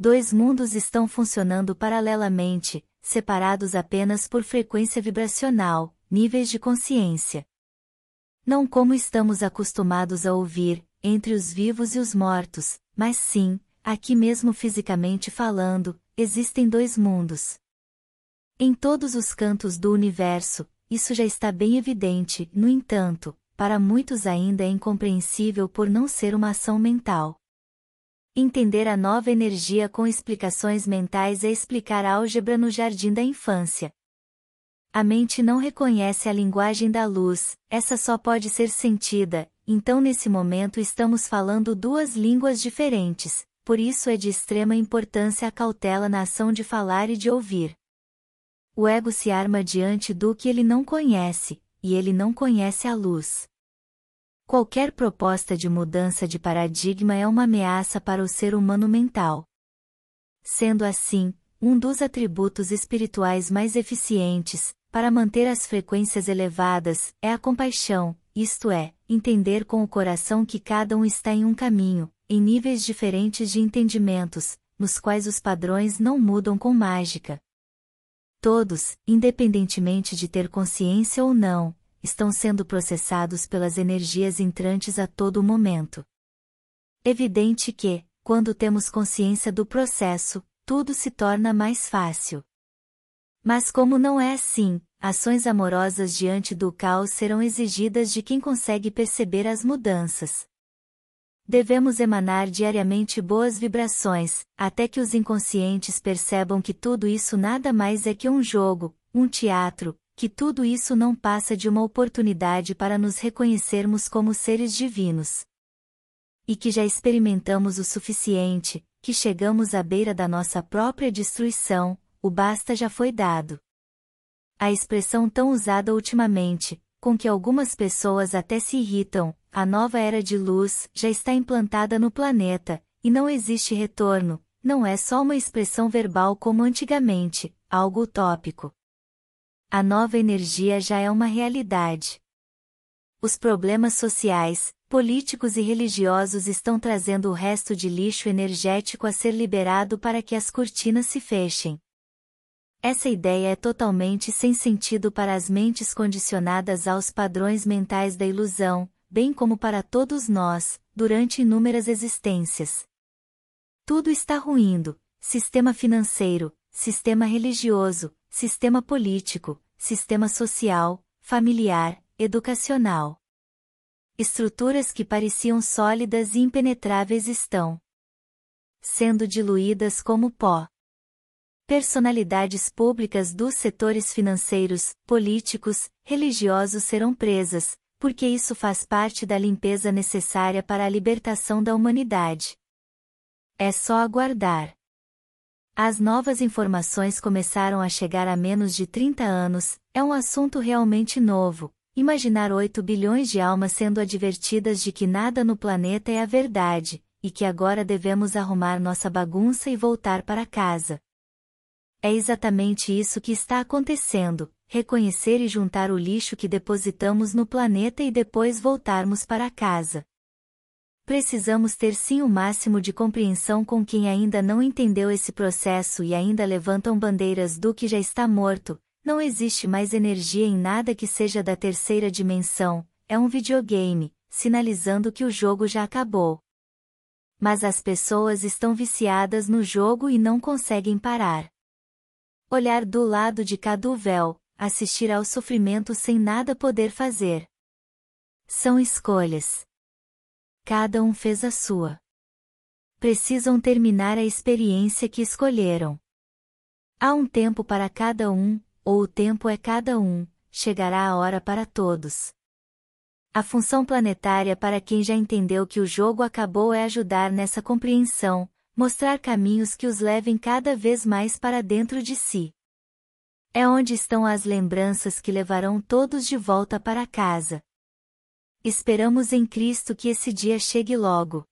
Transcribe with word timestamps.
dois 0.00 0.32
mundos 0.32 0.74
estão 0.74 1.06
funcionando 1.06 1.76
paralelamente, 1.76 2.82
separados 3.02 3.74
apenas 3.74 4.26
por 4.26 4.42
frequência 4.42 5.02
vibracional, 5.02 5.94
níveis 6.10 6.48
de 6.48 6.58
consciência. 6.58 7.44
Não 8.46 8.66
como 8.66 8.94
estamos 8.94 9.42
acostumados 9.42 10.24
a 10.24 10.32
ouvir, 10.32 10.82
entre 11.02 11.34
os 11.34 11.52
vivos 11.52 11.94
e 11.94 11.98
os 11.98 12.14
mortos, 12.14 12.80
mas 12.96 13.18
sim, 13.18 13.60
aqui 13.84 14.16
mesmo 14.16 14.54
fisicamente 14.54 15.30
falando, 15.30 16.00
existem 16.16 16.66
dois 16.66 16.96
mundos. 16.96 17.58
Em 18.58 18.72
todos 18.72 19.14
os 19.14 19.34
cantos 19.34 19.76
do 19.76 19.92
universo, 19.92 20.66
isso 20.90 21.12
já 21.12 21.26
está 21.26 21.52
bem 21.52 21.76
evidente, 21.76 22.50
no 22.54 22.66
entanto, 22.66 23.36
para 23.54 23.78
muitos 23.78 24.26
ainda 24.26 24.64
é 24.64 24.68
incompreensível 24.68 25.68
por 25.68 25.90
não 25.90 26.08
ser 26.08 26.34
uma 26.34 26.48
ação 26.48 26.78
mental. 26.78 27.39
Entender 28.42 28.88
a 28.88 28.96
nova 28.96 29.30
energia 29.30 29.86
com 29.86 30.06
explicações 30.06 30.86
mentais 30.86 31.44
é 31.44 31.50
explicar 31.50 32.06
álgebra 32.06 32.56
no 32.56 32.70
jardim 32.70 33.12
da 33.12 33.22
infância. 33.22 33.92
A 34.94 35.04
mente 35.04 35.42
não 35.42 35.58
reconhece 35.58 36.26
a 36.26 36.32
linguagem 36.32 36.90
da 36.90 37.04
luz, 37.04 37.54
essa 37.68 37.98
só 37.98 38.16
pode 38.16 38.48
ser 38.48 38.70
sentida, 38.70 39.46
então 39.66 40.00
nesse 40.00 40.30
momento 40.30 40.80
estamos 40.80 41.28
falando 41.28 41.76
duas 41.76 42.16
línguas 42.16 42.62
diferentes, 42.62 43.46
por 43.62 43.78
isso 43.78 44.08
é 44.08 44.16
de 44.16 44.30
extrema 44.30 44.74
importância 44.74 45.46
a 45.46 45.52
cautela 45.52 46.08
na 46.08 46.22
ação 46.22 46.50
de 46.50 46.64
falar 46.64 47.10
e 47.10 47.18
de 47.18 47.28
ouvir. 47.30 47.74
O 48.74 48.88
ego 48.88 49.12
se 49.12 49.30
arma 49.30 49.62
diante 49.62 50.14
do 50.14 50.34
que 50.34 50.48
ele 50.48 50.64
não 50.64 50.82
conhece, 50.82 51.60
e 51.82 51.94
ele 51.94 52.14
não 52.14 52.32
conhece 52.32 52.88
a 52.88 52.94
luz. 52.94 53.49
Qualquer 54.50 54.90
proposta 54.90 55.56
de 55.56 55.68
mudança 55.68 56.26
de 56.26 56.36
paradigma 56.36 57.14
é 57.14 57.24
uma 57.24 57.44
ameaça 57.44 58.00
para 58.00 58.20
o 58.20 58.26
ser 58.26 58.52
humano 58.52 58.88
mental. 58.88 59.44
Sendo 60.42 60.84
assim, 60.84 61.32
um 61.62 61.78
dos 61.78 62.02
atributos 62.02 62.72
espirituais 62.72 63.48
mais 63.48 63.76
eficientes, 63.76 64.74
para 64.90 65.08
manter 65.08 65.46
as 65.46 65.68
frequências 65.68 66.26
elevadas, 66.26 67.14
é 67.22 67.32
a 67.32 67.38
compaixão, 67.38 68.16
isto 68.34 68.72
é, 68.72 68.92
entender 69.08 69.64
com 69.64 69.84
o 69.84 69.86
coração 69.86 70.44
que 70.44 70.58
cada 70.58 70.96
um 70.96 71.04
está 71.04 71.32
em 71.32 71.44
um 71.44 71.54
caminho, 71.54 72.10
em 72.28 72.40
níveis 72.40 72.84
diferentes 72.84 73.52
de 73.52 73.60
entendimentos, 73.60 74.58
nos 74.76 74.98
quais 74.98 75.28
os 75.28 75.38
padrões 75.38 76.00
não 76.00 76.18
mudam 76.18 76.58
com 76.58 76.74
mágica. 76.74 77.40
Todos, 78.40 78.96
independentemente 79.06 80.16
de 80.16 80.26
ter 80.26 80.48
consciência 80.48 81.22
ou 81.22 81.32
não, 81.32 81.72
estão 82.02 82.32
sendo 82.32 82.64
processados 82.64 83.46
pelas 83.46 83.78
energias 83.78 84.40
entrantes 84.40 84.98
a 84.98 85.06
todo 85.06 85.42
momento. 85.42 86.04
Evidente 87.04 87.72
que, 87.72 88.04
quando 88.22 88.54
temos 88.54 88.88
consciência 88.88 89.50
do 89.50 89.64
processo, 89.64 90.42
tudo 90.64 90.94
se 90.94 91.10
torna 91.10 91.52
mais 91.52 91.88
fácil. 91.88 92.44
Mas 93.42 93.70
como 93.70 93.98
não 93.98 94.20
é 94.20 94.34
assim, 94.34 94.80
ações 95.00 95.46
amorosas 95.46 96.16
diante 96.16 96.54
do 96.54 96.70
caos 96.70 97.10
serão 97.10 97.42
exigidas 97.42 98.12
de 98.12 98.22
quem 98.22 98.38
consegue 98.38 98.90
perceber 98.90 99.46
as 99.46 99.64
mudanças. 99.64 100.46
Devemos 101.48 101.98
emanar 101.98 102.48
diariamente 102.48 103.20
boas 103.20 103.58
vibrações, 103.58 104.44
até 104.56 104.86
que 104.86 105.00
os 105.00 105.14
inconscientes 105.14 105.98
percebam 105.98 106.62
que 106.62 106.72
tudo 106.72 107.08
isso 107.08 107.36
nada 107.36 107.72
mais 107.72 108.06
é 108.06 108.14
que 108.14 108.28
um 108.28 108.40
jogo, 108.40 108.94
um 109.12 109.26
teatro, 109.26 109.98
que 110.20 110.28
tudo 110.28 110.66
isso 110.66 110.94
não 110.94 111.14
passa 111.14 111.56
de 111.56 111.66
uma 111.66 111.82
oportunidade 111.82 112.74
para 112.74 112.98
nos 112.98 113.16
reconhecermos 113.18 114.06
como 114.06 114.34
seres 114.34 114.76
divinos. 114.76 115.46
E 116.46 116.54
que 116.54 116.70
já 116.70 116.84
experimentamos 116.84 117.78
o 117.78 117.84
suficiente, 117.84 118.86
que 119.00 119.14
chegamos 119.14 119.74
à 119.74 119.82
beira 119.82 120.12
da 120.12 120.28
nossa 120.28 120.62
própria 120.62 121.10
destruição, 121.10 121.96
o 122.20 122.28
basta 122.28 122.76
já 122.76 122.90
foi 122.90 123.10
dado. 123.10 123.58
A 124.58 124.70
expressão 124.70 125.26
tão 125.26 125.52
usada 125.52 125.94
ultimamente, 125.94 126.78
com 127.00 127.16
que 127.16 127.26
algumas 127.26 127.74
pessoas 127.74 128.34
até 128.34 128.60
se 128.60 128.76
irritam, 128.76 129.34
a 129.50 129.64
nova 129.64 129.98
era 129.98 130.22
de 130.22 130.36
luz 130.36 130.86
já 130.92 131.08
está 131.08 131.32
implantada 131.32 131.98
no 131.98 132.10
planeta, 132.10 132.84
e 133.02 133.10
não 133.10 133.26
existe 133.26 133.74
retorno, 133.74 134.38
não 134.62 134.84
é 134.84 134.98
só 134.98 135.22
uma 135.22 135.34
expressão 135.34 135.88
verbal 135.88 136.36
como 136.36 136.62
antigamente, 136.62 137.56
algo 137.70 138.02
utópico. 138.02 138.70
A 139.72 139.84
nova 139.84 140.18
energia 140.18 140.80
já 140.80 140.98
é 140.98 141.08
uma 141.08 141.26
realidade. 141.26 142.20
Os 143.22 143.38
problemas 143.38 143.94
sociais, 143.94 144.74
políticos 144.88 145.56
e 145.56 145.60
religiosos 145.60 146.48
estão 146.48 146.76
trazendo 146.76 147.30
o 147.30 147.32
resto 147.32 147.76
de 147.76 147.88
lixo 147.88 148.28
energético 148.28 149.06
a 149.06 149.12
ser 149.12 149.30
liberado 149.30 149.96
para 149.96 150.20
que 150.22 150.34
as 150.34 150.50
cortinas 150.50 151.06
se 151.06 151.20
fechem. 151.20 151.78
Essa 152.82 153.08
ideia 153.08 153.52
é 153.52 153.54
totalmente 153.54 154.32
sem 154.32 154.52
sentido 154.52 155.12
para 155.12 155.36
as 155.36 155.48
mentes 155.48 155.94
condicionadas 155.94 156.88
aos 156.88 157.12
padrões 157.12 157.64
mentais 157.64 158.16
da 158.16 158.26
ilusão, 158.26 158.90
bem 159.08 159.32
como 159.32 159.56
para 159.56 159.84
todos 159.84 160.28
nós, 160.28 160.80
durante 160.96 161.42
inúmeras 161.42 161.86
existências. 161.86 162.88
Tudo 163.86 164.10
está 164.10 164.36
ruindo: 164.36 164.98
sistema 165.20 165.72
financeiro, 165.72 166.52
sistema 166.72 167.24
religioso, 167.24 168.12
sistema 168.30 168.80
político, 168.80 169.60
sistema 169.76 170.28
social, 170.28 171.04
familiar, 171.20 172.02
educacional. 172.16 173.20
Estruturas 174.16 174.92
que 174.92 175.04
pareciam 175.04 175.60
sólidas 175.60 176.34
e 176.34 176.38
impenetráveis 176.38 177.26
estão 177.26 177.80
sendo 178.80 179.26
diluídas 179.28 180.00
como 180.00 180.30
pó 180.30 180.66
personalidades 181.66 182.68
públicas 182.68 183.32
dos 183.32 183.54
setores 183.54 184.12
financeiros, 184.12 184.92
políticos, 185.06 185.88
religiosos 186.02 186.82
serão 186.82 187.14
presas, 187.14 187.78
porque 187.96 188.26
isso 188.26 188.56
faz 188.56 188.84
parte 188.84 189.24
da 189.24 189.38
limpeza 189.38 189.92
necessária 189.92 190.64
para 190.64 190.84
a 190.84 190.88
libertação 190.88 191.62
da 191.62 191.72
humanidade. 191.72 192.56
É 193.56 193.70
só 193.70 193.98
aguardar. 193.98 194.76
As 195.76 195.98
novas 195.98 196.40
informações 196.40 197.20
começaram 197.20 197.80
a 197.80 197.88
chegar 197.88 198.28
há 198.28 198.36
menos 198.36 198.74
de 198.74 198.86
30 198.86 199.24
anos, 199.24 199.78
é 199.94 200.02
um 200.02 200.12
assunto 200.12 200.58
realmente 200.58 201.20
novo. 201.20 201.72
Imaginar 201.96 202.52
8 202.52 202.82
bilhões 202.82 203.30
de 203.30 203.40
almas 203.40 203.72
sendo 203.72 204.00
advertidas 204.00 204.82
de 204.82 204.92
que 204.92 205.06
nada 205.06 205.42
no 205.42 205.56
planeta 205.56 206.10
é 206.10 206.20
a 206.20 206.26
verdade, 206.26 207.02
e 207.22 207.30
que 207.30 207.44
agora 207.44 207.84
devemos 207.84 208.36
arrumar 208.36 208.78
nossa 208.80 209.08
bagunça 209.08 209.70
e 209.70 209.76
voltar 209.76 210.22
para 210.22 210.44
casa. 210.44 211.00
É 212.02 212.12
exatamente 212.12 212.98
isso 212.98 213.20
que 213.20 213.32
está 213.32 213.60
acontecendo: 213.60 214.52
reconhecer 214.66 215.40
e 215.40 215.48
juntar 215.48 215.90
o 215.90 215.98
lixo 215.98 216.36
que 216.36 216.48
depositamos 216.48 217.34
no 217.34 217.46
planeta 217.46 218.02
e 218.02 218.10
depois 218.10 218.60
voltarmos 218.60 219.24
para 219.24 219.50
casa. 219.50 220.04
Precisamos 221.10 221.74
ter 221.74 221.92
sim 221.96 222.22
o 222.22 222.28
máximo 222.28 222.80
de 222.80 222.92
compreensão 222.92 223.64
com 223.64 223.84
quem 223.84 224.08
ainda 224.08 224.40
não 224.40 224.62
entendeu 224.62 225.10
esse 225.10 225.32
processo 225.32 226.04
e 226.04 226.14
ainda 226.14 226.44
levantam 226.44 226.96
bandeiras 226.96 227.58
do 227.58 227.74
que 227.74 227.88
já 227.88 227.98
está 227.98 228.28
morto. 228.28 228.80
Não 229.04 229.20
existe 229.20 229.66
mais 229.66 229.92
energia 229.92 230.46
em 230.46 230.56
nada 230.56 230.94
que 230.94 231.08
seja 231.08 231.42
da 231.42 231.56
terceira 231.56 232.12
dimensão, 232.12 232.86
é 233.08 233.18
um 233.18 233.26
videogame, 233.26 234.14
sinalizando 234.28 235.10
que 235.10 235.24
o 235.24 235.32
jogo 235.32 235.66
já 235.66 235.82
acabou. 235.82 236.40
Mas 237.40 237.64
as 237.64 237.82
pessoas 237.82 238.44
estão 238.44 238.72
viciadas 238.72 239.48
no 239.48 239.64
jogo 239.64 240.08
e 240.08 240.16
não 240.16 240.38
conseguem 240.38 240.96
parar 240.96 241.50
olhar 242.48 242.84
do 242.84 243.02
lado 243.02 243.44
de 243.44 243.56
cá 243.56 243.74
do 243.74 243.96
véu, 243.96 244.40
assistir 244.56 245.10
ao 245.10 245.24
sofrimento 245.24 245.92
sem 245.92 246.20
nada 246.20 246.54
poder 246.54 246.92
fazer. 246.92 247.48
São 248.46 248.78
escolhas. 248.78 249.68
Cada 250.70 251.02
um 251.02 251.12
fez 251.12 251.42
a 251.42 251.50
sua. 251.50 251.98
Precisam 253.00 253.60
terminar 253.60 254.16
a 254.16 254.22
experiência 254.22 255.08
que 255.08 255.20
escolheram. 255.20 255.98
Há 257.00 257.12
um 257.12 257.26
tempo 257.26 257.64
para 257.64 257.88
cada 257.88 258.30
um, 258.30 258.60
ou 258.84 259.00
o 259.00 259.08
tempo 259.08 259.48
é 259.48 259.56
cada 259.56 259.98
um, 259.98 260.24
chegará 260.48 261.08
a 261.08 261.16
hora 261.16 261.40
para 261.40 261.66
todos. 261.66 262.32
A 263.34 263.42
função 263.42 263.84
planetária 263.84 264.54
para 264.54 264.80
quem 264.80 265.02
já 265.02 265.12
entendeu 265.12 265.66
que 265.66 265.80
o 265.80 265.86
jogo 265.86 266.22
acabou 266.22 266.72
é 266.72 266.84
ajudar 266.84 267.32
nessa 267.32 267.60
compreensão, 267.60 268.48
mostrar 268.76 269.18
caminhos 269.18 269.74
que 269.74 269.88
os 269.88 269.98
levem 269.98 270.38
cada 270.38 270.76
vez 270.76 271.04
mais 271.04 271.36
para 271.36 271.64
dentro 271.64 272.00
de 272.00 272.14
si. 272.14 272.54
É 273.52 273.66
onde 273.66 273.94
estão 273.94 274.24
as 274.24 274.44
lembranças 274.44 275.20
que 275.20 275.32
levarão 275.32 275.80
todos 275.80 276.28
de 276.28 276.36
volta 276.36 276.78
para 276.78 277.08
casa. 277.08 277.60
Esperamos 278.62 279.32
em 279.32 279.46
Cristo 279.46 279.96
que 279.96 280.10
esse 280.10 280.34
dia 280.34 280.58
chegue 280.58 280.94
logo. 280.94 281.49